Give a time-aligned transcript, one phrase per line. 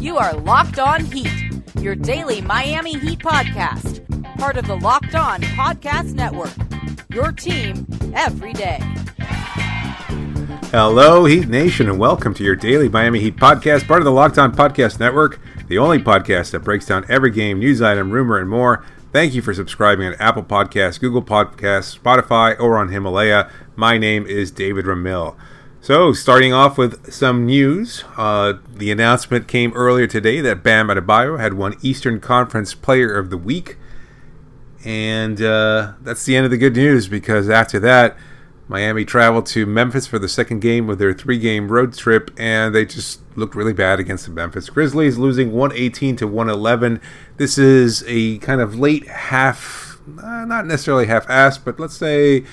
[0.00, 1.28] You are Locked On Heat,
[1.80, 6.52] your daily Miami Heat podcast, part of the Locked On Podcast Network.
[7.10, 8.78] Your team every day.
[10.70, 14.38] Hello, Heat Nation, and welcome to your daily Miami Heat podcast, part of the Locked
[14.38, 18.48] On Podcast Network, the only podcast that breaks down every game, news item, rumor, and
[18.48, 18.84] more.
[19.12, 23.50] Thank you for subscribing on Apple Podcasts, Google Podcasts, Spotify, or on Himalaya.
[23.74, 25.34] My name is David Ramil.
[25.80, 31.38] So, starting off with some news, uh, the announcement came earlier today that Bam Adebayo
[31.38, 33.76] had won Eastern Conference Player of the Week,
[34.84, 38.16] and uh, that's the end of the good news because after that,
[38.66, 42.84] Miami traveled to Memphis for the second game of their three-game road trip, and they
[42.84, 47.00] just looked really bad against the Memphis Grizzlies, losing 118 to 111.
[47.36, 52.44] This is a kind of late half, uh, not necessarily half-assed, but let's say.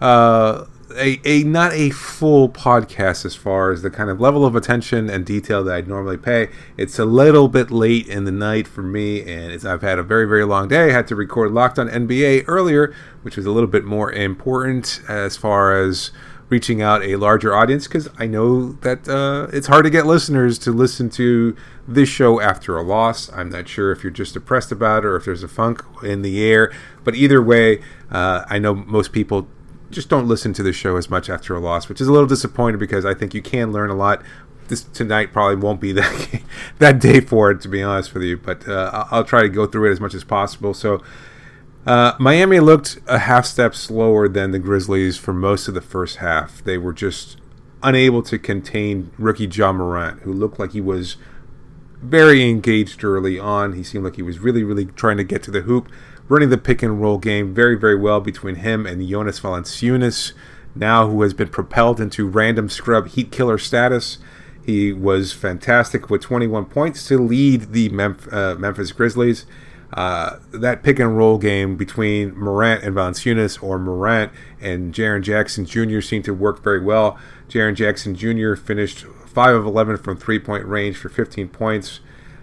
[0.00, 0.64] Uh,
[0.96, 5.08] a, a not a full podcast as far as the kind of level of attention
[5.08, 6.48] and detail that I'd normally pay.
[6.76, 10.26] It's a little bit late in the night for me, and I've had a very
[10.26, 10.90] very long day.
[10.90, 15.00] I had to record Locked on NBA earlier, which was a little bit more important
[15.08, 16.10] as far as
[16.52, 20.58] reaching out a larger audience because I know that uh, it's hard to get listeners
[20.58, 21.56] to listen to
[21.88, 23.32] this show after a loss.
[23.32, 26.20] I'm not sure if you're just depressed about it or if there's a funk in
[26.20, 26.70] the air,
[27.04, 29.48] but either way, uh, I know most people
[29.92, 32.26] just don't listen to the show as much after a loss, which is a little
[32.26, 34.22] disappointing because I think you can learn a lot.
[34.68, 36.42] This tonight probably won't be that
[36.78, 38.36] that day for it, to be honest with you.
[38.36, 40.74] But uh, I'll try to go through it as much as possible.
[40.74, 41.02] So
[41.86, 46.16] uh, Miami looked a half step slower than the Grizzlies for most of the first
[46.16, 46.62] half.
[46.62, 47.38] They were just
[47.82, 51.16] unable to contain rookie Ja Morant, who looked like he was
[52.00, 53.72] very engaged early on.
[53.72, 55.88] He seemed like he was really, really trying to get to the hoop
[56.32, 60.32] running the pick and roll game very, very well between him and Jonas Valanciunas,
[60.74, 64.16] now who has been propelled into random scrub heat killer status.
[64.64, 69.44] He was fantastic with 21 points to lead the Memph- uh, Memphis Grizzlies.
[69.92, 75.66] Uh, that pick and roll game between Morant and Valanciunas or Morant and Jaren Jackson
[75.66, 76.00] Jr.
[76.00, 77.18] seemed to work very well.
[77.50, 78.54] Jaren Jackson Jr.
[78.54, 82.00] finished 5 of 11 from three point range for 15 points.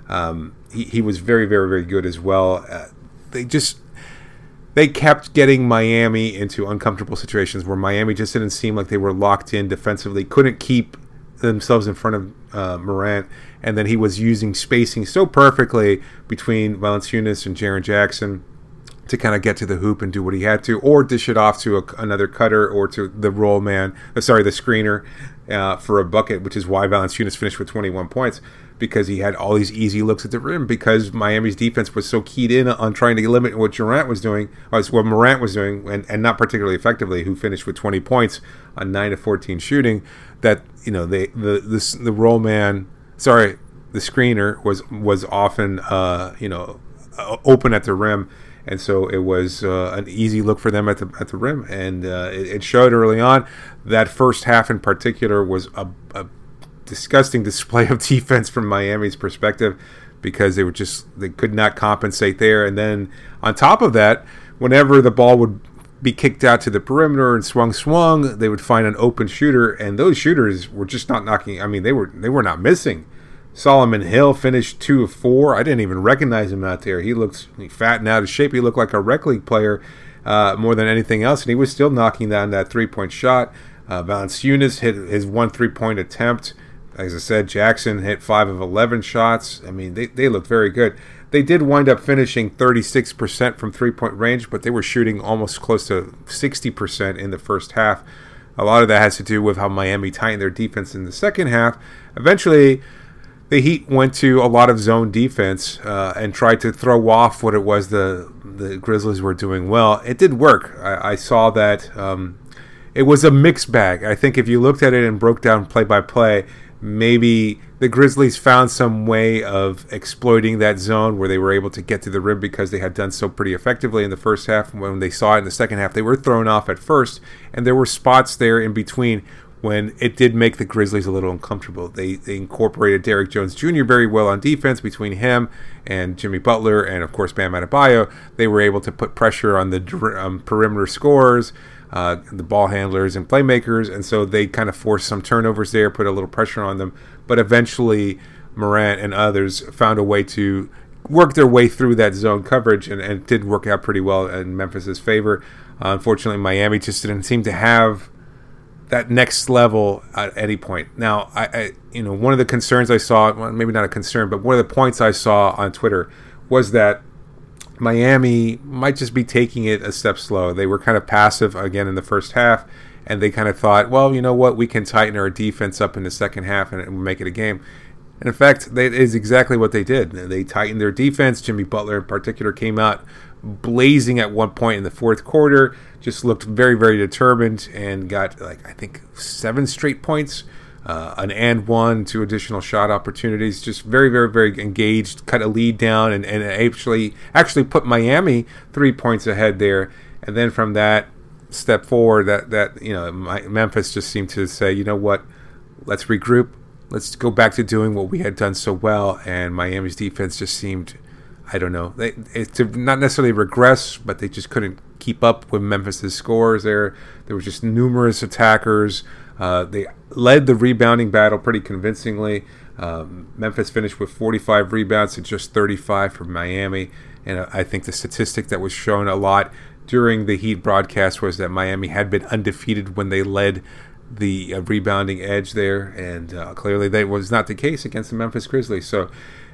[0.07, 2.63] Um, he, he was very, very, very good as well.
[2.69, 2.89] Uh,
[3.31, 3.77] they just
[4.75, 9.13] they kept getting Miami into uncomfortable situations where Miami just didn't seem like they were
[9.13, 10.95] locked in defensively, couldn't keep
[11.37, 13.27] themselves in front of uh, Morant,
[13.63, 18.43] and then he was using spacing so perfectly between Valanciunas and Jaren Jackson
[19.07, 21.27] to kind of get to the hoop and do what he had to, or dish
[21.27, 25.03] it off to a, another cutter or to the roll man, uh, sorry, the screener
[25.49, 28.39] uh, for a bucket, which is why Valanciunas finished with 21 points
[28.79, 32.21] because he had all these easy looks at the rim because Miami's defense was so
[32.21, 35.87] keyed in on trying to limit what Durant was doing, or what Morant was doing,
[35.89, 38.41] and, and not particularly effectively, who finished with 20 points
[38.77, 40.03] on 9 to 14 shooting,
[40.41, 43.57] that, you know, they, the, the, the roll man, sorry,
[43.91, 46.79] the screener was, was often, uh, you know,
[47.43, 48.29] open at the rim
[48.69, 51.65] and so it was uh, an easy look for them at the at the rim,
[51.69, 53.47] and uh, it, it, showed early on.
[53.83, 56.27] That first half in particular was a, a
[56.89, 59.79] disgusting display of defense from Miami's perspective
[60.21, 62.65] because they were just they could not compensate there.
[62.65, 63.09] And then
[63.41, 64.25] on top of that,
[64.57, 65.61] whenever the ball would
[66.01, 69.71] be kicked out to the perimeter and swung swung, they would find an open shooter,
[69.71, 71.61] and those shooters were just not knocking.
[71.61, 73.05] I mean, they were they were not missing.
[73.53, 75.55] Solomon Hill finished two of four.
[75.55, 77.01] I didn't even recognize him out there.
[77.01, 78.53] He looks fat and out of shape.
[78.53, 79.81] He looked like a rec league player
[80.23, 83.51] uh, more than anything else, and he was still knocking down that three point shot.
[83.87, 86.53] Uh, Valanciunas hit his one three point attempt.
[86.97, 89.61] As I said, Jackson hit five of 11 shots.
[89.65, 90.95] I mean, they, they looked very good.
[91.31, 95.61] They did wind up finishing 36% from three point range, but they were shooting almost
[95.61, 98.03] close to 60% in the first half.
[98.57, 101.11] A lot of that has to do with how Miami tightened their defense in the
[101.11, 101.77] second half.
[102.17, 102.81] Eventually,
[103.49, 107.41] the Heat went to a lot of zone defense uh, and tried to throw off
[107.41, 110.01] what it was the the Grizzlies were doing well.
[110.05, 110.77] It did work.
[110.79, 111.95] I, I saw that.
[111.97, 112.37] Um,
[112.93, 114.03] it was a mixed bag.
[114.03, 116.45] I think if you looked at it and broke down play by play,
[116.81, 121.81] maybe the Grizzlies found some way of exploiting that zone where they were able to
[121.81, 124.73] get to the rim because they had done so pretty effectively in the first half.
[124.73, 127.19] When they saw it in the second half, they were thrown off at first,
[127.53, 129.23] and there were spots there in between
[129.61, 131.89] when it did make the Grizzlies a little uncomfortable.
[131.89, 133.83] They, they incorporated Derrick Jones Jr.
[133.83, 135.49] very well on defense between him
[135.85, 138.11] and Jimmy Butler, and of course Bam Adebayo.
[138.37, 141.51] They were able to put pressure on the um, perimeter scorers
[141.91, 145.89] uh, the ball handlers and playmakers, and so they kind of forced some turnovers there,
[145.89, 146.93] put a little pressure on them.
[147.27, 148.19] But eventually,
[148.55, 150.69] Morant and others found a way to
[151.07, 154.55] work their way through that zone coverage, and, and did work out pretty well in
[154.55, 155.43] Memphis's favor.
[155.81, 158.09] Uh, unfortunately, Miami just didn't seem to have
[158.89, 160.89] that next level at any point.
[160.97, 163.89] Now, I, I, you know one of the concerns I saw, well, maybe not a
[163.89, 166.11] concern, but one of the points I saw on Twitter
[166.49, 167.01] was that
[167.79, 170.53] Miami might just be taking it a step slow.
[170.53, 172.65] They were kind of passive again in the first half,
[173.05, 175.95] and they kind of thought, well, you know what, we can tighten our defense up
[175.95, 177.63] in the second half and make it a game.
[178.19, 180.11] And in fact, that is exactly what they did.
[180.11, 181.41] They tightened their defense.
[181.41, 183.03] Jimmy Butler, in particular, came out
[183.41, 185.75] blazing at one point in the fourth quarter.
[186.01, 190.43] Just looked very, very determined and got like I think seven straight points,
[190.85, 193.61] uh, an and one, two additional shot opportunities.
[193.61, 195.25] Just very, very, very engaged.
[195.25, 199.91] Cut a lead down and, and actually actually put Miami three points ahead there.
[200.23, 201.07] And then from that
[201.49, 205.23] step forward, that that you know Memphis just seemed to say, you know what,
[205.85, 206.53] let's regroup.
[206.89, 210.57] Let's go back to doing what we had done so well, and Miami's defense just
[210.57, 210.97] seemed
[211.51, 211.93] I don't know.
[211.97, 216.63] They to not necessarily regress, but they just couldn't keep up with Memphis's scores.
[216.63, 219.03] There, there were just numerous attackers.
[219.39, 222.43] Uh, they led the rebounding battle pretty convincingly.
[222.77, 226.91] Um, Memphis finished with 45 rebounds to just 35 for Miami,
[227.25, 229.51] and I think the statistic that was shown a lot
[229.87, 233.63] during the Heat broadcast was that Miami had been undefeated when they led
[234.11, 238.15] the uh, rebounding edge there, and uh, clearly that was not the case against the
[238.15, 238.87] Memphis Grizzlies.
[238.87, 239.09] So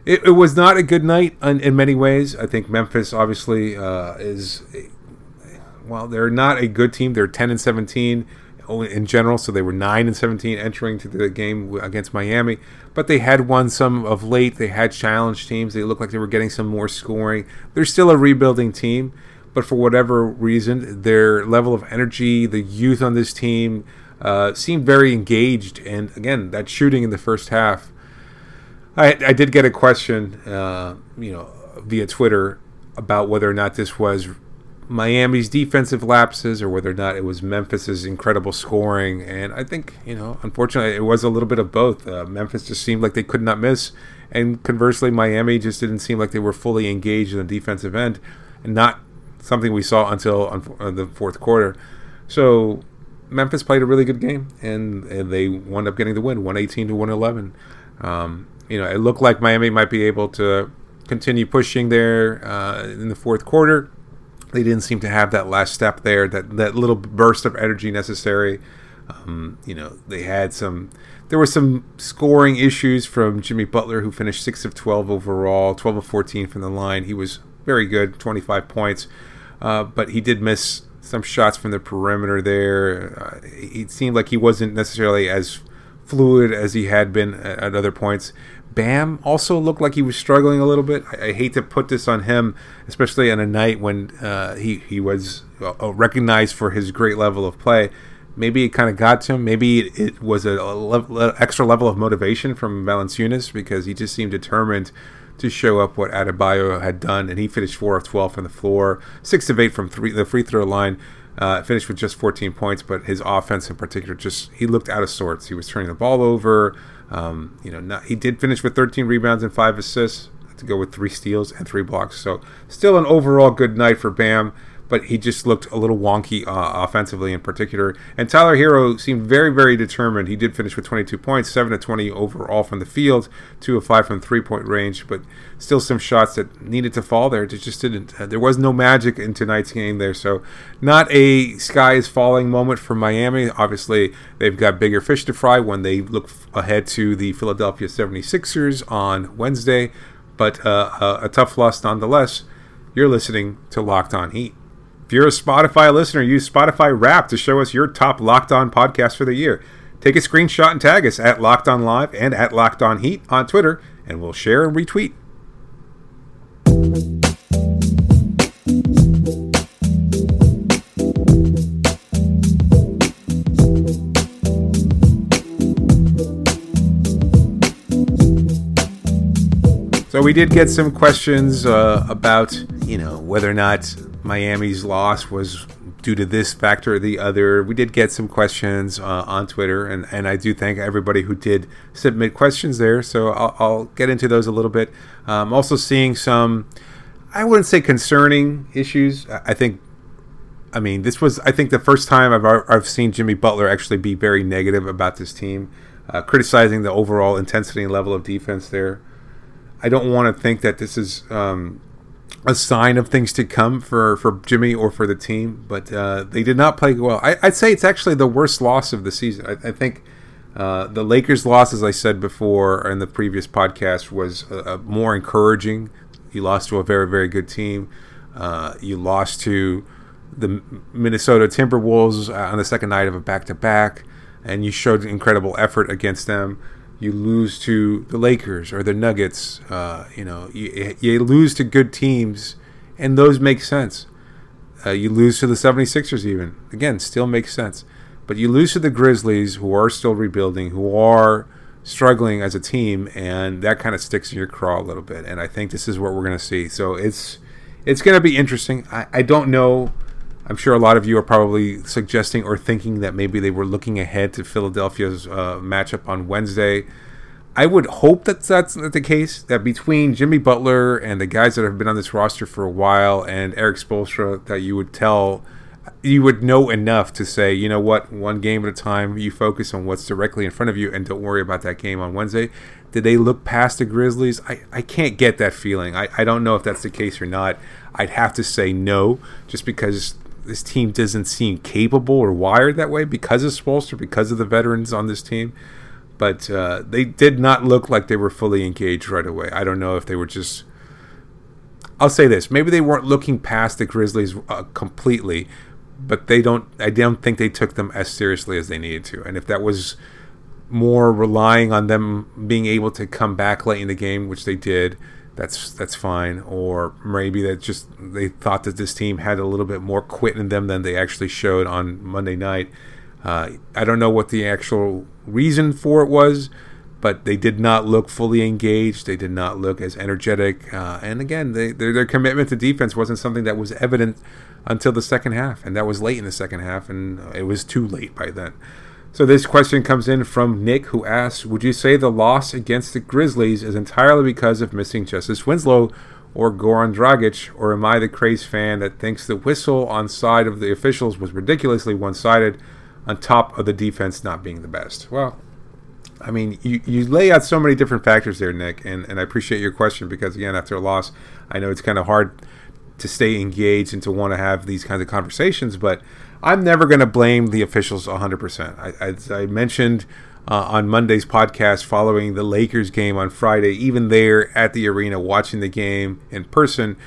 [0.05, 2.35] it, it was not a good night in, in many ways.
[2.35, 4.63] I think Memphis obviously uh, is,
[5.85, 7.13] well, they're not a good team.
[7.13, 8.25] They're 10 and 17
[8.69, 12.57] in general, so they were 9 and 17 entering to the game against Miami.
[12.93, 14.55] But they had won some of late.
[14.57, 15.73] They had challenged teams.
[15.73, 17.45] They looked like they were getting some more scoring.
[17.73, 19.13] They're still a rebuilding team,
[19.53, 23.85] but for whatever reason, their level of energy, the youth on this team,
[24.21, 25.79] uh, seemed very engaged.
[25.79, 27.91] And again, that shooting in the first half
[28.97, 32.59] I, I did get a question, uh, you know, via Twitter
[32.97, 34.29] about whether or not this was
[34.87, 39.21] Miami's defensive lapses or whether or not it was Memphis's incredible scoring.
[39.21, 42.07] And I think, you know, unfortunately, it was a little bit of both.
[42.07, 43.91] Uh, Memphis just seemed like they could not miss.
[44.31, 48.19] And conversely, Miami just didn't seem like they were fully engaged in the defensive end
[48.63, 48.99] and not
[49.39, 51.75] something we saw until uh, the fourth quarter.
[52.27, 52.81] So
[53.29, 56.87] Memphis played a really good game and, and they wound up getting the win 118
[56.89, 57.55] to 111.
[58.01, 60.71] Um, you know, it looked like Miami might be able to
[61.07, 63.89] continue pushing there uh, in the fourth quarter.
[64.55, 67.91] They didn't seem to have that last step there, that that little burst of energy
[67.91, 68.61] necessary.
[69.09, 70.89] Um, you know, they had some.
[71.27, 75.97] There were some scoring issues from Jimmy Butler, who finished six of twelve overall, twelve
[75.97, 77.03] of fourteen from the line.
[77.03, 79.07] He was very good, twenty five points,
[79.61, 83.19] uh, but he did miss some shots from the perimeter there.
[83.19, 85.59] Uh, it seemed like he wasn't necessarily as
[86.05, 88.31] fluid as he had been at, at other points.
[88.75, 91.03] Bam also looked like he was struggling a little bit.
[91.11, 92.55] I, I hate to put this on him,
[92.87, 97.45] especially on a night when uh, he he was uh, recognized for his great level
[97.45, 97.89] of play.
[98.35, 99.45] Maybe it kind of got to him.
[99.45, 104.31] Maybe it, it was a, extra level of motivation from Valanciunas because he just seemed
[104.31, 104.91] determined
[105.37, 108.49] to show up what Adebayo had done, and he finished four of twelve from the
[108.49, 110.99] floor, six of eight from three the free throw line.
[111.37, 115.03] Uh, finished with just 14 points, but his offense in particular just he looked out
[115.03, 115.49] of sorts.
[115.49, 116.73] He was turning the ball over.
[117.09, 120.77] Um, you know, not, he did finish with 13 rebounds and five assists to go
[120.77, 122.19] with three steals and three blocks.
[122.19, 124.53] So still an overall good night for Bam
[124.95, 127.93] but he just looked a little wonky uh, offensively in particular.
[128.15, 130.29] And Tyler Herro seemed very, very determined.
[130.29, 133.27] He did finish with 22 points, 7 to 20 overall from the field,
[133.59, 135.19] 2 of 5 from three point range, but
[135.57, 137.43] still some shots that needed to fall there.
[137.43, 138.17] It just didn't.
[138.17, 140.13] Uh, there was no magic in tonight's game there.
[140.13, 140.41] So,
[140.79, 143.49] not a sky is falling moment for Miami.
[143.49, 148.89] Obviously, they've got bigger fish to fry when they look ahead to the Philadelphia 76ers
[148.89, 149.91] on Wednesday,
[150.37, 152.43] but uh, a tough loss nonetheless.
[152.93, 154.55] You're listening to Locked On Heat.
[155.05, 158.71] If you're a Spotify listener, use Spotify Wrap to show us your top Locked On
[158.71, 159.63] podcast for the year.
[160.01, 163.21] Take a screenshot and tag us at Locked On Live and at Locked On Heat
[163.29, 165.13] on Twitter, and we'll share and retweet.
[180.09, 182.57] So we did get some questions uh, about,
[182.87, 183.95] you know, whether or not
[184.25, 185.67] Miami's loss was
[186.01, 187.61] due to this factor or the other.
[187.63, 191.35] We did get some questions uh, on Twitter, and, and I do thank everybody who
[191.35, 193.03] did submit questions there.
[193.03, 194.91] So I'll, I'll get into those a little bit.
[195.27, 196.67] Um, also, seeing some,
[197.35, 199.27] I wouldn't say concerning issues.
[199.29, 199.79] I think,
[200.73, 203.97] I mean, this was, I think, the first time I've, I've seen Jimmy Butler actually
[203.97, 205.71] be very negative about this team,
[206.09, 209.01] uh, criticizing the overall intensity and level of defense there.
[209.83, 211.23] I don't want to think that this is.
[211.29, 211.81] Um,
[212.45, 216.23] a sign of things to come for, for Jimmy or for the team, but uh,
[216.23, 217.19] they did not play well.
[217.23, 219.45] I, would say it's actually the worst loss of the season.
[219.47, 220.03] I, I think
[220.55, 225.15] uh, the Lakers' loss, as I said before in the previous podcast, was uh, more
[225.15, 225.89] encouraging.
[226.31, 227.89] You lost to a very, very good team.
[228.35, 229.85] Uh, you lost to
[230.37, 230.61] the
[230.93, 234.03] Minnesota Timberwolves on the second night of a back to back,
[234.43, 236.61] and you showed incredible effort against them
[236.99, 239.59] you lose to the Lakers or the Nuggets.
[239.69, 242.55] Uh, you know, you, you, lose to good teams,
[242.97, 244.05] and those make sense.
[244.85, 246.55] Uh, you lose to the 76ers, even.
[246.71, 247.85] Again, still makes sense.
[248.27, 251.47] But you lose to the Grizzlies, who are still rebuilding, who are
[251.83, 255.25] struggling as a team, and that kind of sticks in your craw a little bit.
[255.25, 256.67] And I think this is what we're going to see.
[256.67, 257.37] So it's
[257.85, 258.87] it's going to be interesting.
[258.91, 259.93] I, I don't know
[260.47, 263.65] I'm sure a lot of you are probably suggesting or thinking that maybe they were
[263.65, 266.85] looking ahead to Philadelphia's uh, matchup on Wednesday.
[267.55, 269.41] I would hope that that's not the case.
[269.41, 272.69] That between Jimmy Butler and the guys that have been on this roster for a
[272.69, 275.43] while, and Erik Spoelstra, that you would tell,
[276.03, 279.17] you would know enough to say, you know what, one game at a time.
[279.17, 281.99] You focus on what's directly in front of you, and don't worry about that game
[282.01, 282.49] on Wednesday.
[282.91, 284.41] Did they look past the Grizzlies?
[284.47, 285.95] I, I can't get that feeling.
[285.95, 287.57] I, I don't know if that's the case or not.
[287.95, 292.89] I'd have to say no, just because this team doesn't seem capable or wired that
[292.89, 295.53] way because of Spoelstra, because of the veterans on this team.
[296.17, 299.49] But uh, they did not look like they were fully engaged right away.
[299.51, 300.63] I don't know if they were just.
[301.99, 305.47] I'll say this: maybe they weren't looking past the Grizzlies uh, completely,
[305.99, 306.67] but they don't.
[306.79, 309.23] I don't think they took them as seriously as they needed to.
[309.23, 309.97] And if that was
[310.69, 314.55] more relying on them being able to come back late in the game, which they
[314.55, 314.97] did,
[315.35, 316.39] that's that's fine.
[316.39, 320.37] Or maybe that just they thought that this team had a little bit more quit
[320.37, 322.69] in them than they actually showed on Monday night.
[323.23, 326.49] Uh, I don't know what the actual reason for it was,
[327.01, 329.07] but they did not look fully engaged.
[329.07, 330.71] They did not look as energetic.
[330.73, 334.17] Uh, and again, they, their, their commitment to defense wasn't something that was evident
[334.65, 337.63] until the second half, and that was late in the second half, and it was
[337.63, 338.53] too late by then.
[339.15, 342.91] So this question comes in from Nick, who asks, "Would you say the loss against
[342.91, 345.89] the Grizzlies is entirely because of missing Justice Winslow
[346.33, 350.47] or Goran Dragic, or am I the crazy fan that thinks the whistle on side
[350.47, 352.57] of the officials was ridiculously one-sided,
[353.07, 355.37] on top of the defense not being the best?" Well,
[356.19, 359.23] I mean, you, you lay out so many different factors there, Nick, and, and I
[359.23, 361.13] appreciate your question because again, after a loss,
[361.49, 362.41] I know it's kind of hard
[362.97, 366.01] to stay engaged and to want to have these kinds of conversations, but
[366.45, 368.77] I'm never going to blame the officials 100%.
[368.77, 370.05] I, as I mentioned
[370.47, 375.19] uh, on Monday's podcast following the Lakers game on Friday, even there at the arena
[375.19, 376.97] watching the game in person,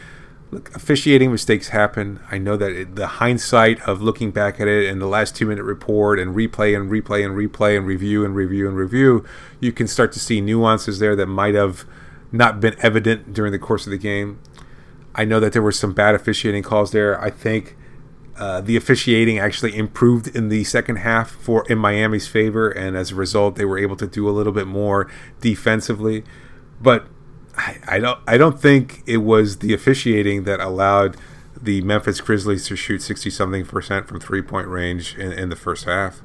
[0.51, 2.19] look, officiating mistakes happen.
[2.33, 5.47] I know that it, the hindsight of looking back at it and the last two
[5.47, 9.25] minute report and replay and replay and replay and review and review and review,
[9.61, 11.85] you can start to see nuances there that might have
[12.33, 14.41] not been evident during the course of the game.
[15.15, 17.21] I know that there were some bad officiating calls there.
[17.21, 17.77] I think
[18.39, 23.11] uh, the officiating actually improved in the second half for in Miami's favor, and as
[23.11, 26.23] a result, they were able to do a little bit more defensively.
[26.81, 27.07] But
[27.57, 31.17] I, I don't I don't think it was the officiating that allowed
[31.61, 35.57] the Memphis Grizzlies to shoot sixty something percent from three point range in, in the
[35.57, 36.21] first half.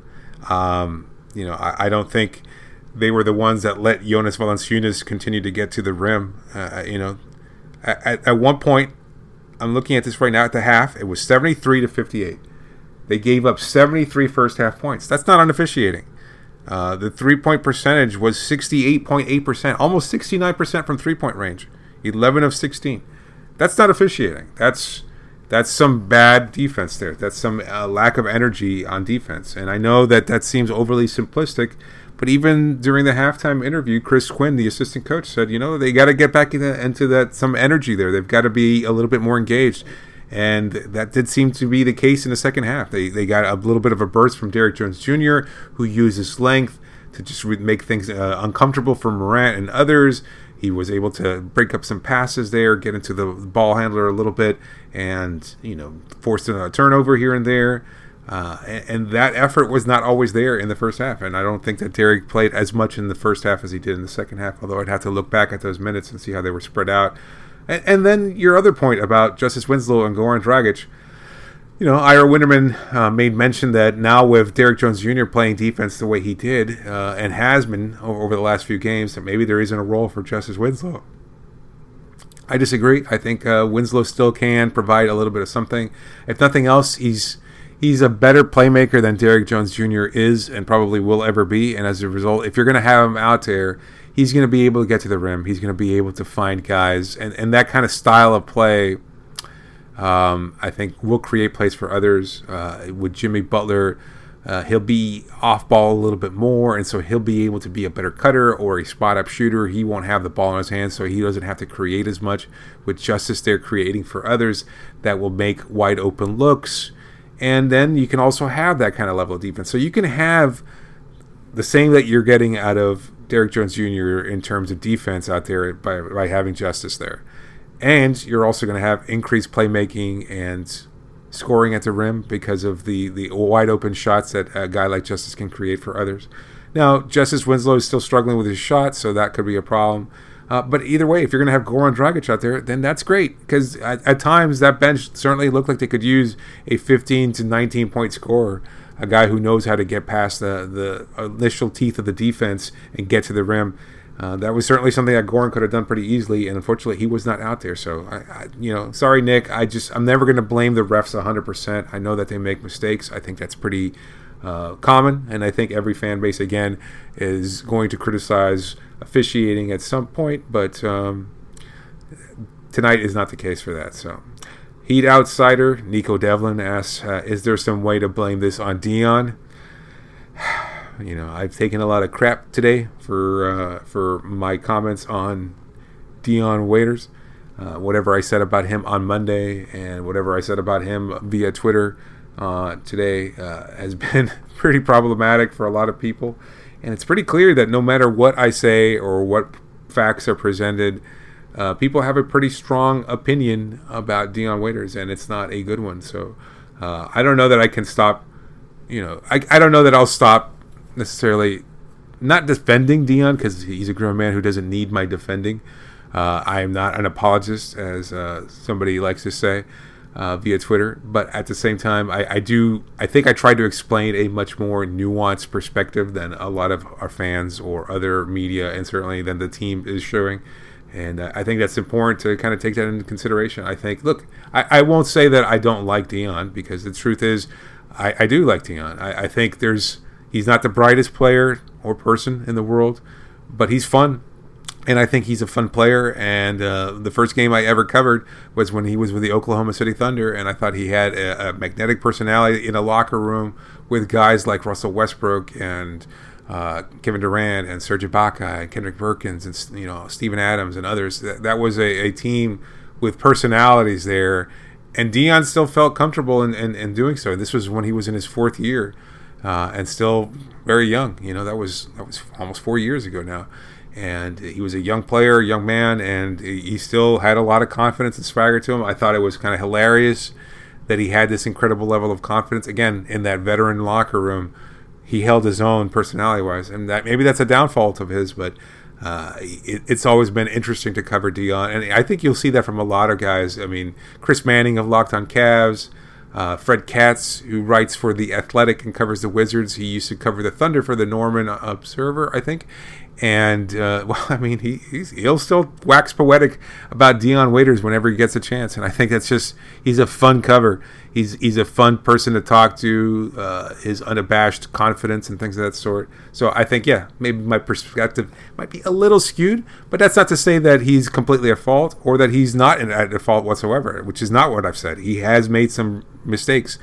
[0.50, 2.41] Um, you know, I, I, don't think
[2.93, 6.43] they were the ones that let Jonas Valanciunas continue to get to the rim.
[6.53, 7.17] Uh, you know,
[7.82, 8.93] at, at one point
[9.63, 10.98] I'm looking at this right now at the half.
[10.98, 12.38] It was 73 to 58.
[13.08, 15.08] They gave up 73 first half points.
[15.08, 16.05] That's not on officiating.
[16.67, 21.67] Uh, the three point percentage was 68.8%, almost 69% from three point range,
[22.03, 23.03] 11 of 16.
[23.58, 24.50] That's not officiating.
[24.55, 25.03] That's
[25.50, 27.13] that's some bad defense there.
[27.13, 29.55] That's some uh, lack of energy on defense.
[29.55, 31.75] And I know that that seems overly simplistic,
[32.24, 35.92] but even during the halftime interview, Chris Quinn, the assistant coach, said, you know, they
[35.92, 38.13] got to get back into, into that some energy there.
[38.13, 39.84] They've got to be a little bit more engaged.
[40.32, 42.92] And that did seem to be the case in the second half.
[42.92, 45.39] They, they got a little bit of a burst from Derrick Jones Jr.,
[45.74, 46.80] who used his length
[47.12, 50.24] to just make things uh, uncomfortable for Morant and others.
[50.58, 54.13] He was able to break up some passes there, get into the ball handler a
[54.13, 54.60] little bit,
[54.94, 57.84] and you know force a turnover here and there.
[58.27, 61.22] Uh, and, and, that effort was not always there in the first half.
[61.22, 63.80] And I don't think that Derrick played as much in the first half as he
[63.80, 66.22] did in the second half, although I'd have to look back at those minutes and
[66.22, 67.18] see how they were spread out.
[67.68, 70.86] And, and then your other point about Justice Winslow and Goran Dragic.
[71.80, 75.25] You know, Ira Winderman uh, made mention that now with Derrick Jones Jr.
[75.25, 79.15] playing defense the way he did uh, and has been over the last few games,
[79.15, 81.03] that maybe there isn't a role for Justice Winslow.
[82.48, 83.03] I disagree.
[83.10, 85.89] I think uh, Winslow still can provide a little bit of something.
[86.25, 87.38] If nothing else, he's
[87.84, 90.06] he's a better playmaker than Derrick Jones Jr.
[90.06, 91.75] is and probably will ever be.
[91.75, 93.78] And as a result, if you're going to have him out there,
[94.16, 95.44] he's going to be able to get to the rim.
[95.44, 98.46] He's going to be able to find guys, and and that kind of style of
[98.46, 98.98] play.
[99.98, 102.44] Um, I think will create plays for others.
[102.48, 104.00] Uh, with Jimmy Butler,
[104.46, 107.70] uh, he'll be off ball a little bit more, and so he'll be able to
[107.70, 109.68] be a better cutter or a spot up shooter.
[109.68, 112.22] He won't have the ball in his hands, so he doesn't have to create as
[112.22, 112.48] much.
[112.86, 114.63] With Justice they're creating for others,
[115.02, 116.92] that will make wide open looks,
[117.40, 119.70] and then you can also have that kind of level of defense.
[119.70, 120.63] So you can have
[121.54, 124.20] the same that you're getting out of Derrick Jones Jr.
[124.20, 127.24] in terms of defense out there by by having Justice there,
[127.82, 130.88] and you're also going to have increased playmaking and
[131.34, 135.04] scoring at the rim because of the, the wide open shots that a guy like
[135.04, 136.28] Justice can create for others.
[136.75, 140.10] Now, Justice Winslow is still struggling with his shot, so that could be a problem.
[140.50, 143.04] Uh, but either way, if you're going to have Goran Dragic out there, then that's
[143.04, 146.36] great because at, at, times that bench certainly looked like they could use
[146.68, 148.62] a 15 to 19 point scorer,
[149.00, 152.72] a guy who knows how to get past the, the initial teeth of the defense
[152.94, 153.78] and get to the rim.
[154.20, 157.08] Uh, that was certainly something that Goran could have done pretty easily, and unfortunately, he
[157.08, 157.76] was not out there.
[157.76, 159.50] So, I, I, you know, sorry, Nick.
[159.50, 161.92] I just I'm never going to blame the refs 100%.
[161.92, 163.12] I know that they make mistakes.
[163.12, 163.94] I think that's pretty
[164.44, 166.78] uh, common, and I think every fan base again
[167.16, 170.52] is going to criticize officiating at some point.
[170.52, 171.34] But um,
[172.72, 173.94] tonight is not the case for that.
[173.94, 174.22] So,
[174.86, 179.38] Heat outsider Nico Devlin asks, uh, "Is there some way to blame this on Dion?"
[181.00, 185.56] you know, I've taken a lot of crap today for uh, for my comments on
[186.22, 187.10] Dion Waiters.
[187.58, 191.52] Uh, whatever I said about him on Monday and whatever I said about him via
[191.52, 191.96] Twitter
[192.38, 196.38] uh, today uh, has been pretty problematic for a lot of people.
[196.82, 199.56] And it's pretty clear that no matter what I say or what
[199.88, 201.02] facts are presented,
[201.56, 205.80] uh, people have a pretty strong opinion about Dion Waiters, and it's not a good
[205.80, 206.02] one.
[206.02, 206.36] So
[206.82, 208.25] uh, I don't know that I can stop.
[208.90, 210.54] You know, I, I don't know that I'll stop
[210.96, 211.63] necessarily
[212.20, 215.62] not defending Dion because he's a grown man who doesn't need my defending.
[216.13, 219.63] Uh, I am not an apologist, as uh, somebody likes to say
[220.15, 221.01] uh, via Twitter.
[221.03, 222.84] But at the same time, I, I, do.
[223.00, 226.86] I think I tried to explain a much more nuanced perspective than a lot of
[227.00, 230.41] our fans or other media, and certainly than the team is showing.
[230.91, 233.64] And uh, I think that's important to kind of take that into consideration.
[233.64, 237.24] I think, look, I, I won't say that I don't like Dion because the truth
[237.24, 237.48] is,
[237.98, 239.00] I, I do like Dion.
[239.00, 240.01] I, I think there's
[240.33, 243.01] He's not the brightest player or person in the world,
[243.48, 244.24] but he's fun.
[244.85, 246.13] And I think he's a fun player.
[246.15, 249.74] And uh, the first game I ever covered was when he was with the Oklahoma
[249.74, 250.33] City Thunder.
[250.33, 253.55] And I thought he had a, a magnetic personality in a locker room
[253.87, 256.05] with guys like Russell Westbrook and
[256.50, 260.85] uh, Kevin Durant and Serge Ibaka and Kendrick Perkins and you know Steven Adams and
[260.85, 261.22] others.
[261.22, 262.61] That, that was a, a, team
[263.00, 264.50] with personalities there,
[264.96, 267.31] and Dion still felt comfortable in, in, in, doing so.
[267.31, 268.93] And This was when he was in his fourth year,
[269.43, 270.33] uh, and still
[270.65, 271.17] very young.
[271.22, 273.48] You know, that was that was almost four years ago now,
[273.96, 277.70] and he was a young player, young man, and he still had a lot of
[277.70, 278.84] confidence and swagger to him.
[278.84, 280.34] I thought it was kind of hilarious
[280.88, 282.68] that he had this incredible level of confidence.
[282.68, 284.53] Again, in that veteran locker room,
[285.03, 288.56] he held his own personality-wise, and that maybe that's a downfall of his, but.
[289.06, 292.64] Uh, it, it's always been interesting to cover Dion, and I think you'll see that
[292.64, 293.60] from a lot of guys.
[293.60, 295.90] I mean, Chris Manning of Locked On Cavs,
[296.34, 300.16] uh, Fred Katz, who writes for The Athletic and covers the Wizards, he used to
[300.16, 302.66] cover the Thunder for the Norman Observer, I think.
[303.22, 304.78] And, uh, well, I mean, he,
[305.16, 306.60] he'll still wax poetic
[306.92, 308.76] about Dion Waiters whenever he gets a chance.
[308.76, 310.82] And I think that's just, he's a fun cover.
[311.14, 315.64] He's, he's a fun person to talk to, uh, his unabashed confidence and things of
[315.64, 316.10] that sort.
[316.32, 320.28] So I think, yeah, maybe my perspective might be a little skewed, but that's not
[320.30, 324.22] to say that he's completely at fault or that he's not at fault whatsoever, which
[324.22, 324.98] is not what I've said.
[324.98, 326.80] He has made some mistakes.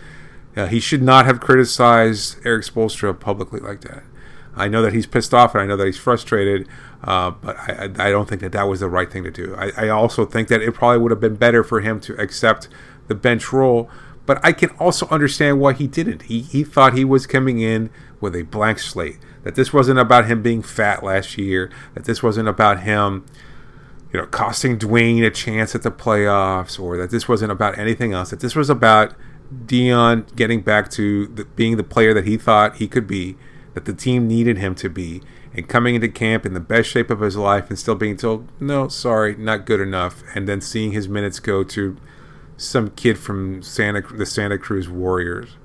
[0.57, 4.05] Uh, he should not have criticized Erik Spoelstra publicly like that.
[4.61, 6.69] I know that he's pissed off and I know that he's frustrated,
[7.03, 9.55] uh, but I, I, don't think that that was the right thing to do.
[9.57, 12.69] I, I, also think that it probably would have been better for him to accept
[13.09, 13.91] the bench role,
[14.27, 16.23] but I can also understand why he didn't.
[16.23, 20.27] He, he thought he was coming in with a blank slate, that this wasn't about
[20.27, 23.25] him being fat last year, that this wasn't about him
[24.13, 28.13] you know, costing Dwyane a chance at the playoffs, or that this wasn't about anything
[28.13, 28.31] else.
[28.31, 29.15] That this was about
[29.67, 33.37] Dion getting back to the, being the player that he thought he could be,
[33.75, 35.23] that the team needed him to be,
[35.55, 38.49] and coming into camp in the best shape of his life and still being told,
[38.61, 41.97] no, sorry, not good enough, and then seeing his minutes go to
[42.57, 45.57] some kid from Santa the Santa Cruz Warriors.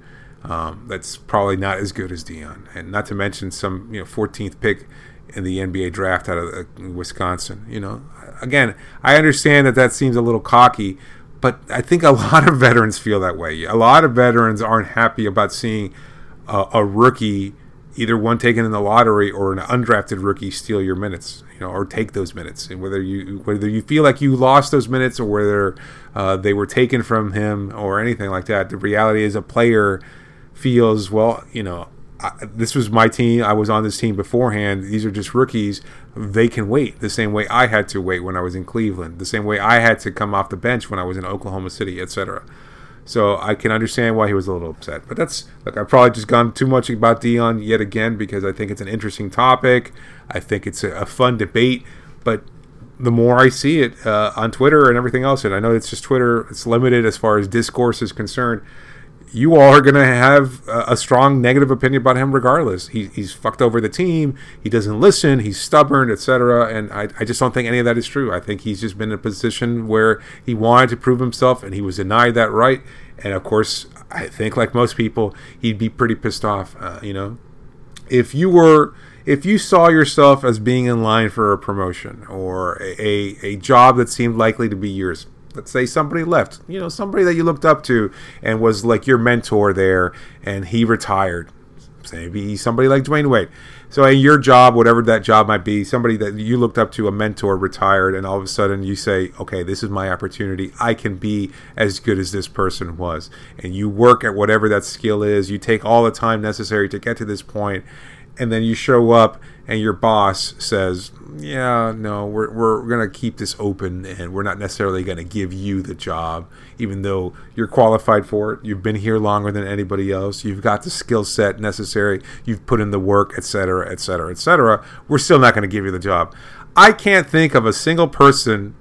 [0.44, 4.06] Um, that's probably not as good as Dion, and not to mention some you know
[4.06, 4.88] 14th pick
[5.30, 7.66] in the NBA draft out of uh, Wisconsin.
[7.68, 8.02] You know,
[8.42, 10.98] again, I understand that that seems a little cocky,
[11.42, 13.64] but I think a lot of veterans feel that way.
[13.64, 15.94] A lot of veterans aren't happy about seeing
[16.48, 17.54] a, a rookie,
[17.96, 21.70] either one taken in the lottery or an undrafted rookie, steal your minutes, you know,
[21.70, 22.70] or take those minutes.
[22.70, 25.76] And whether you whether you feel like you lost those minutes or whether
[26.14, 30.02] uh, they were taken from him or anything like that, the reality is a player
[30.54, 31.88] feels well, you know,
[32.20, 33.44] I, this was my team.
[33.44, 34.84] I was on this team beforehand.
[34.84, 35.82] These are just rookies.
[36.16, 39.20] They can wait the same way I had to wait when I was in Cleveland,
[39.20, 41.70] the same way I had to come off the bench when I was in Oklahoma
[41.70, 42.44] City, etc.
[43.08, 45.08] So I can understand why he was a little upset.
[45.08, 48.52] But that's look, I've probably just gone too much about Dion yet again because I
[48.52, 49.94] think it's an interesting topic.
[50.30, 51.84] I think it's a, a fun debate,
[52.24, 52.44] but
[53.00, 55.90] the more I see it uh, on Twitter and everything else, and I know it's
[55.90, 58.62] just Twitter, it's limited as far as discourse is concerned
[59.32, 62.90] you all are going to have a, strong negative opinion about him regardless.
[62.90, 64.38] He, he's fucked over the team.
[64.64, 65.40] He doesn't listen.
[65.40, 66.74] He's stubborn, etc.
[66.74, 68.34] And I, I just don't think any of that is true.
[68.34, 71.74] I think he's just been in a position where he wanted to prove himself and
[71.74, 72.82] he was denied that right.
[73.18, 76.76] And of course, I think like most people, he'd be pretty pissed off.
[76.80, 77.38] Uh, you know,
[78.10, 78.94] if you were
[79.26, 83.56] if you saw yourself as being in line for a promotion or a, a, a
[83.56, 87.36] job that seemed likely to be yours let's say somebody left, you know, somebody that
[87.36, 90.14] you looked up to and was like your mentor there,
[90.44, 91.52] and he retired.
[92.14, 93.50] Maybe somebody like Dwyane Wade.
[93.90, 97.08] So in your job, whatever that job might be, somebody that you looked up to,
[97.08, 100.72] a mentor retired, and all of a sudden you say, okay, this is my opportunity.
[100.80, 103.30] I can be as good as this person was.
[103.58, 105.50] And you work at whatever that skill is.
[105.50, 107.86] You take all the time necessary to get to this point,
[108.38, 113.20] and then you show up and your boss says, "Yeah, no, we're we're going to
[113.20, 117.34] keep this open and we're not necessarily going to give you the job even though
[117.56, 118.60] you're qualified for it.
[118.64, 120.44] You've been here longer than anybody else.
[120.44, 122.22] You've got the skill set necessary.
[122.44, 124.86] You've put in the work, etc., etc., etc.
[125.08, 126.36] We're still not going to give you the job."
[126.78, 128.76] I can't think of a single person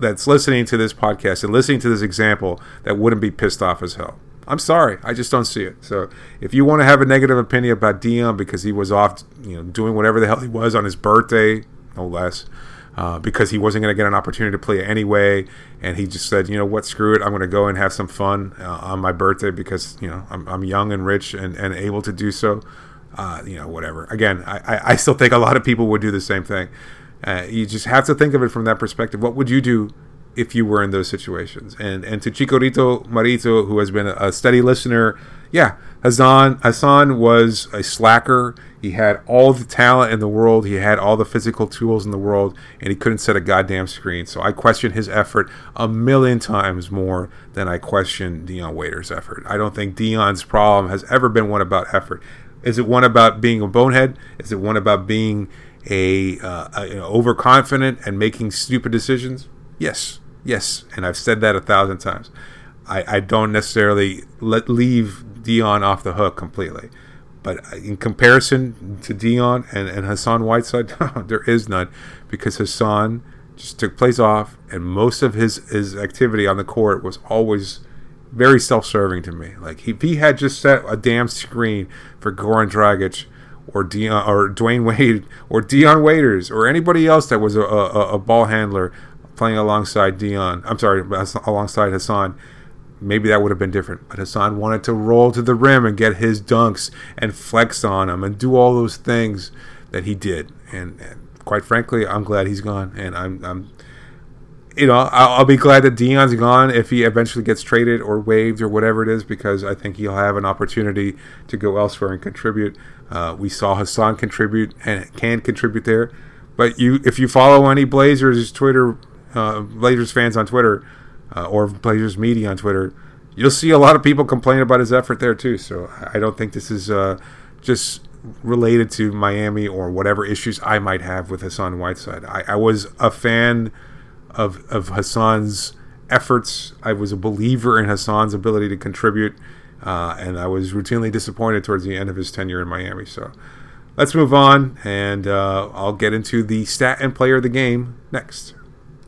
[0.00, 3.82] that's listening to this podcast and listening to this example that wouldn't be pissed off
[3.82, 4.18] as hell.
[4.46, 5.76] I'm sorry, I just don't see it.
[5.84, 9.22] So if you want to have a negative opinion about Dion because he was off,
[9.42, 11.62] you know, doing whatever the hell he was on his birthday,
[11.96, 12.46] no less,
[12.96, 15.46] uh, because he wasn't going to get an opportunity to play anyway,
[15.80, 17.92] and he just said, you know what, screw it, I'm going to go and have
[17.92, 21.56] some fun uh, on my birthday because you know I'm, I'm young and rich and,
[21.56, 22.62] and able to do so.
[23.14, 24.06] Uh, you know, whatever.
[24.06, 26.70] Again, I, I still think a lot of people would do the same thing.
[27.22, 29.22] Uh, you just have to think of it from that perspective.
[29.22, 29.90] What would you do
[30.36, 31.76] if you were in those situations.
[31.78, 35.18] And and to Chicorito Marito, who has been a steady listener,
[35.50, 38.54] yeah, Hassan Hassan was a slacker.
[38.80, 40.66] He had all the talent in the world.
[40.66, 43.86] He had all the physical tools in the world, and he couldn't set a goddamn
[43.86, 44.26] screen.
[44.26, 49.44] So I question his effort a million times more than I question Dion Waiter's effort.
[49.46, 52.22] I don't think Dion's problem has ever been one about effort.
[52.64, 54.18] Is it one about being a bonehead?
[54.38, 55.48] Is it one about being
[55.88, 59.48] a, uh, a you know, overconfident and making stupid decisions?
[59.78, 62.30] Yes, Yes, and I've said that a thousand times.
[62.86, 66.90] I, I don't necessarily let leave Dion off the hook completely.
[67.42, 70.94] But in comparison to Dion and, and Hassan Whiteside,
[71.26, 71.88] there is none
[72.28, 73.22] because Hassan
[73.56, 77.80] just took plays off, and most of his, his activity on the court was always
[78.30, 79.54] very self serving to me.
[79.56, 83.26] Like, if he had just set a damn screen for Goran Dragic
[83.68, 88.14] or Dion or Dwyane Wade or Dion Waiters or anybody else that was a, a,
[88.14, 88.92] a ball handler
[89.42, 90.62] playing alongside Dion.
[90.64, 91.02] I'm sorry,
[91.44, 92.38] alongside Hassan.
[93.00, 94.08] Maybe that would have been different.
[94.08, 98.08] But Hassan wanted to roll to the rim and get his dunks and flex on
[98.08, 99.50] him and do all those things
[99.90, 100.52] that he did.
[100.70, 102.94] And, and quite frankly, I'm glad he's gone.
[102.96, 103.72] And I'm, I'm
[104.76, 108.20] you know, I'll, I'll, be glad that Dion's gone if he eventually gets traded or
[108.20, 111.16] waived or whatever it is, because I think he'll have an opportunity
[111.48, 112.78] to go elsewhere and contribute.
[113.10, 116.12] Uh, we saw Hassan contribute and can contribute there,
[116.56, 118.96] but you, if you follow any Blazers Twitter
[119.34, 120.86] uh, Blazers fans on Twitter
[121.34, 122.94] uh, or Blazers media on Twitter,
[123.34, 125.58] you'll see a lot of people complain about his effort there too.
[125.58, 127.18] So I don't think this is uh,
[127.60, 128.06] just
[128.42, 132.24] related to Miami or whatever issues I might have with Hassan Whiteside.
[132.24, 133.72] I, I was a fan
[134.30, 135.74] of of Hassan's
[136.10, 136.74] efforts.
[136.82, 139.34] I was a believer in Hassan's ability to contribute,
[139.82, 143.06] uh, and I was routinely disappointed towards the end of his tenure in Miami.
[143.06, 143.32] So
[143.96, 147.98] let's move on, and uh, I'll get into the stat and player of the game
[148.10, 148.54] next.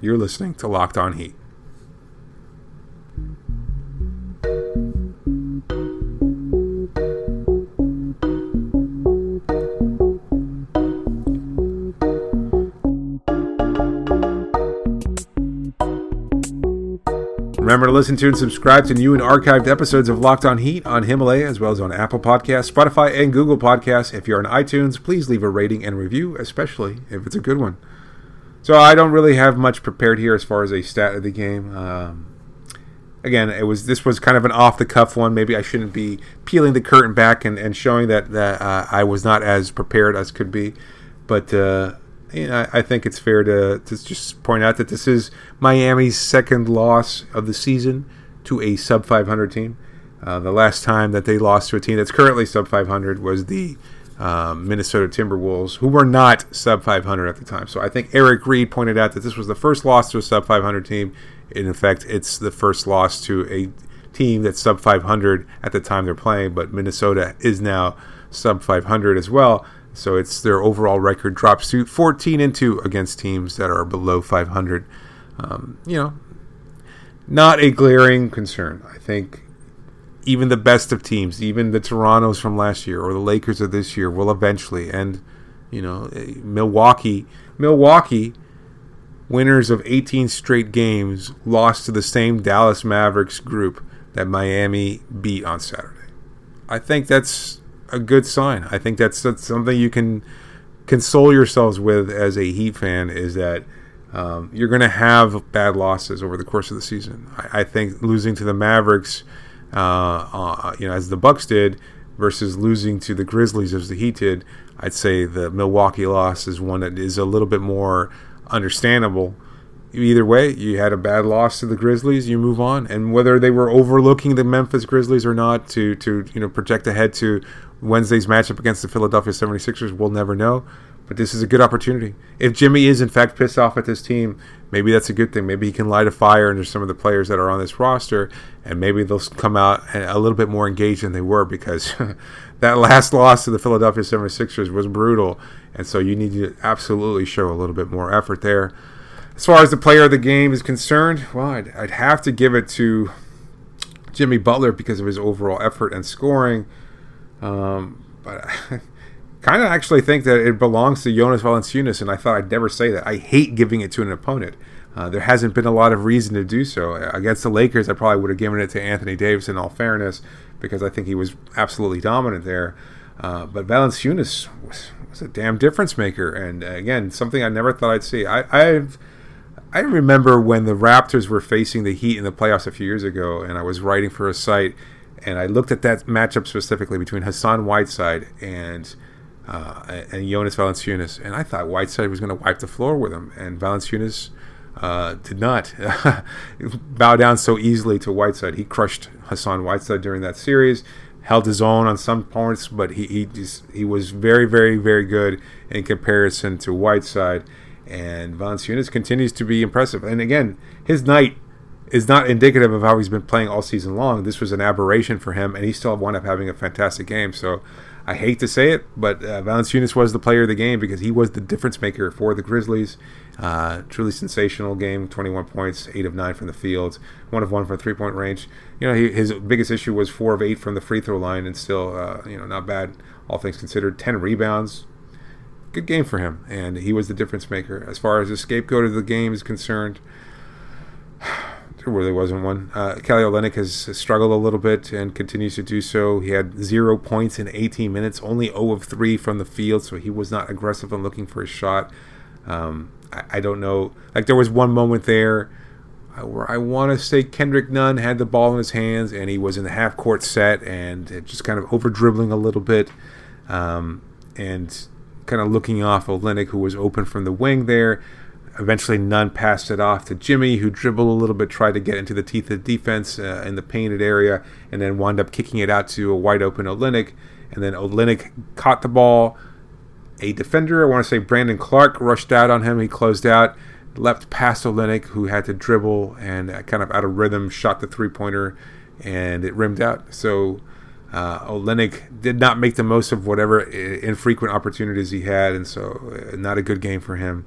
[0.04, 1.34] You're listening to Locked On Heat.
[17.56, 20.84] Remember to listen to and subscribe to new and archived episodes of Locked On Heat
[20.84, 24.12] on Himalaya, as well as on Apple Podcasts, Spotify, and Google Podcasts.
[24.12, 27.56] If you're on iTunes, please leave a rating and review, especially if it's a good
[27.56, 27.78] one.
[28.64, 31.30] So I don't really have much prepared here as far as a stat of the
[31.30, 31.76] game.
[31.76, 32.34] Um,
[33.22, 35.34] again, it was this was kind of an off the cuff one.
[35.34, 39.04] Maybe I shouldn't be peeling the curtain back and, and showing that that uh, I
[39.04, 40.72] was not as prepared as could be.
[41.26, 41.96] But uh,
[42.32, 45.30] you know, I, I think it's fair to to just point out that this is
[45.60, 48.08] Miami's second loss of the season
[48.44, 49.76] to a sub 500 team.
[50.22, 53.44] Uh, the last time that they lost to a team that's currently sub 500 was
[53.44, 53.76] the
[54.18, 57.66] um, Minnesota Timberwolves, who were not sub 500 at the time.
[57.66, 60.22] So I think Eric Reed pointed out that this was the first loss to a
[60.22, 61.12] sub 500 team.
[61.50, 63.68] In fact, it's the first loss to a
[64.14, 66.54] team that's sub 500 at the time they're playing.
[66.54, 67.96] But Minnesota is now
[68.30, 69.66] sub 500 as well.
[69.92, 74.20] So it's their overall record drops to 14 and 2 against teams that are below
[74.20, 74.84] 500.
[75.38, 76.14] Um, you know,
[77.28, 78.84] not a glaring concern.
[78.92, 79.42] I think
[80.26, 83.70] even the best of teams, even the Torontos from last year or the Lakers of
[83.72, 85.22] this year, will eventually end.
[85.70, 87.26] You know, eh, Milwaukee,
[87.58, 88.32] Milwaukee,
[89.28, 95.44] winners of 18 straight games, lost to the same Dallas Mavericks group that Miami beat
[95.44, 96.12] on Saturday.
[96.68, 97.60] I think that's
[97.90, 98.68] a good sign.
[98.70, 100.24] I think that's, that's something you can
[100.86, 103.64] console yourselves with as a Heat fan is that
[104.12, 107.28] um, you're going to have bad losses over the course of the season.
[107.36, 109.24] I, I think losing to the Mavericks
[109.74, 111.80] uh, uh, you know, as the Bucks did,
[112.18, 114.44] versus losing to the Grizzlies as the Heat did,
[114.78, 118.10] I'd say the Milwaukee loss is one that is a little bit more
[118.48, 119.34] understandable.
[119.92, 123.38] Either way, you had a bad loss to the Grizzlies, you move on, and whether
[123.38, 127.40] they were overlooking the Memphis Grizzlies or not to to you know project ahead to
[127.80, 130.64] Wednesday's matchup against the Philadelphia 76ers, we'll never know.
[131.06, 132.14] But this is a good opportunity.
[132.38, 134.40] If Jimmy is in fact pissed off at this team,
[134.70, 135.46] maybe that's a good thing.
[135.46, 137.78] Maybe he can light a fire under some of the players that are on this
[137.78, 138.30] roster,
[138.64, 141.94] and maybe they'll come out a little bit more engaged than they were because
[142.60, 145.38] that last loss to the Philadelphia 76ers was brutal.
[145.74, 148.72] And so you need to absolutely show a little bit more effort there.
[149.36, 152.32] As far as the player of the game is concerned, well, I'd, I'd have to
[152.32, 153.10] give it to
[154.12, 156.66] Jimmy Butler because of his overall effort and scoring.
[157.42, 158.46] Um, but
[159.44, 162.68] kind of actually think that it belongs to Jonas Valanciunas, and I thought I'd never
[162.70, 163.06] say that.
[163.06, 164.56] I hate giving it to an opponent.
[164.96, 166.94] Uh, there hasn't been a lot of reason to do so.
[166.94, 170.22] Against the Lakers, I probably would have given it to Anthony Davis in all fairness,
[170.60, 172.74] because I think he was absolutely dominant there.
[173.20, 177.72] Uh, but Valanciunas was, was, a damn difference maker, and uh, again, something I never
[177.72, 178.24] thought I'd see.
[178.24, 178.98] I, I've
[179.74, 183.04] I remember when the Raptors were facing the Heat in the playoffs a few years
[183.04, 184.74] ago, and I was writing for a site,
[185.26, 188.94] and I looked at that matchup specifically between Hassan Whiteside and
[189.46, 193.12] uh, and Jonas Valanciunas, and I thought Whiteside was going to wipe the floor with
[193.12, 194.30] him, and Valanciunas
[194.76, 195.74] uh, did not
[196.60, 198.54] bow down so easily to Whiteside.
[198.54, 200.82] He crushed Hassan Whiteside during that series,
[201.22, 205.04] held his own on some points, but he he just, he was very very very
[205.04, 207.44] good in comparison to Whiteside,
[207.86, 210.04] and Valanciunas continues to be impressive.
[210.04, 211.36] And again, his night
[211.92, 214.24] is not indicative of how he's been playing all season long.
[214.24, 217.32] This was an aberration for him, and he still wound up having a fantastic game.
[217.32, 217.62] So
[218.06, 221.00] I hate to say it, but uh, Valanciunas was the player of the game because
[221.00, 222.98] he was the difference maker for the Grizzlies.
[223.38, 226.98] Uh, truly sensational game 21 points, 8 of 9 from the field,
[227.30, 228.46] 1 of 1 from three point range.
[228.78, 231.46] You know, he, his biggest issue was 4 of 8 from the free throw line,
[231.46, 232.94] and still, uh, you know, not bad,
[233.28, 233.98] all things considered.
[233.98, 234.86] 10 rebounds.
[235.72, 237.84] Good game for him, and he was the difference maker.
[237.88, 239.98] As far as the scapegoat of the game is concerned,
[241.84, 242.70] there really wasn't one.
[242.74, 246.20] Uh, Kelly Olynyk has struggled a little bit and continues to do so.
[246.20, 249.96] He had zero points in 18 minutes, only 0 of 3 from the field, so
[249.96, 251.92] he was not aggressive in looking for a shot.
[252.46, 253.92] Um, I, I, don't know.
[254.14, 255.50] Like there was one moment there
[256.22, 259.36] where I want to say Kendrick Nunn had the ball in his hands and he
[259.36, 262.90] was in the half court set and just kind of over dribbling a little bit,
[263.48, 264.00] um,
[264.36, 264.86] and
[265.26, 268.02] kind of looking off Olynyk, who was open from the wing there.
[268.58, 271.96] Eventually, Nunn passed it off to Jimmy, who dribbled a little bit, tried to get
[271.96, 275.32] into the teeth of the defense uh, in the painted area, and then wound up
[275.32, 277.12] kicking it out to a wide open Olynyk.
[277.50, 279.36] And then Olynyk caught the ball.
[280.20, 282.78] A defender, I want to say Brandon Clarke, rushed out on him.
[282.78, 283.56] He closed out,
[283.96, 287.80] left past Olynyk, who had to dribble and uh, kind of out of rhythm shot
[287.80, 288.56] the three pointer,
[289.00, 290.14] and it rimmed out.
[290.14, 290.60] So
[291.12, 296.30] uh, Olynyk did not make the most of whatever infrequent opportunities he had, and so
[296.32, 297.46] uh, not a good game for him.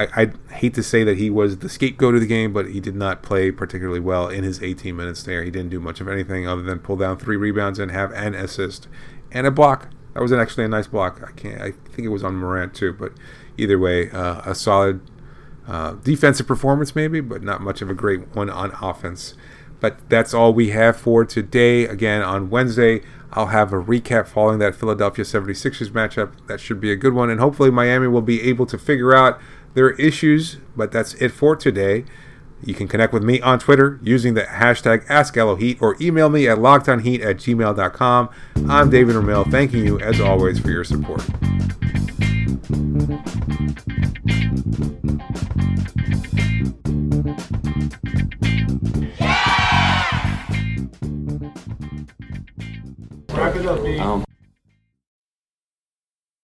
[0.00, 2.80] I, I hate to say that he was the scapegoat of the game, but he
[2.80, 5.42] did not play particularly well in his 18 minutes there.
[5.42, 8.34] He didn't do much of anything other than pull down three rebounds and have an
[8.34, 8.88] assist
[9.30, 9.90] and a block.
[10.14, 11.22] That was actually a nice block.
[11.26, 11.60] I can't.
[11.60, 13.12] I think it was on Morant too, but
[13.58, 15.00] either way, uh, a solid
[15.68, 19.34] uh, defensive performance maybe, but not much of a great one on offense.
[19.78, 21.84] But that's all we have for today.
[21.86, 26.32] Again, on Wednesday, I'll have a recap following that Philadelphia 76ers matchup.
[26.48, 29.40] That should be a good one, and hopefully Miami will be able to figure out
[29.74, 32.04] there are issues, but that's it for today.
[32.62, 36.58] You can connect with me on Twitter using the hashtag AskLOHeat or email me at
[36.58, 38.28] lockedonheat at gmail.com.
[38.68, 41.24] I'm David Ramil, thanking you as always for your support.
[49.18, 49.60] Yeah!
[53.32, 54.26] Wrap it up,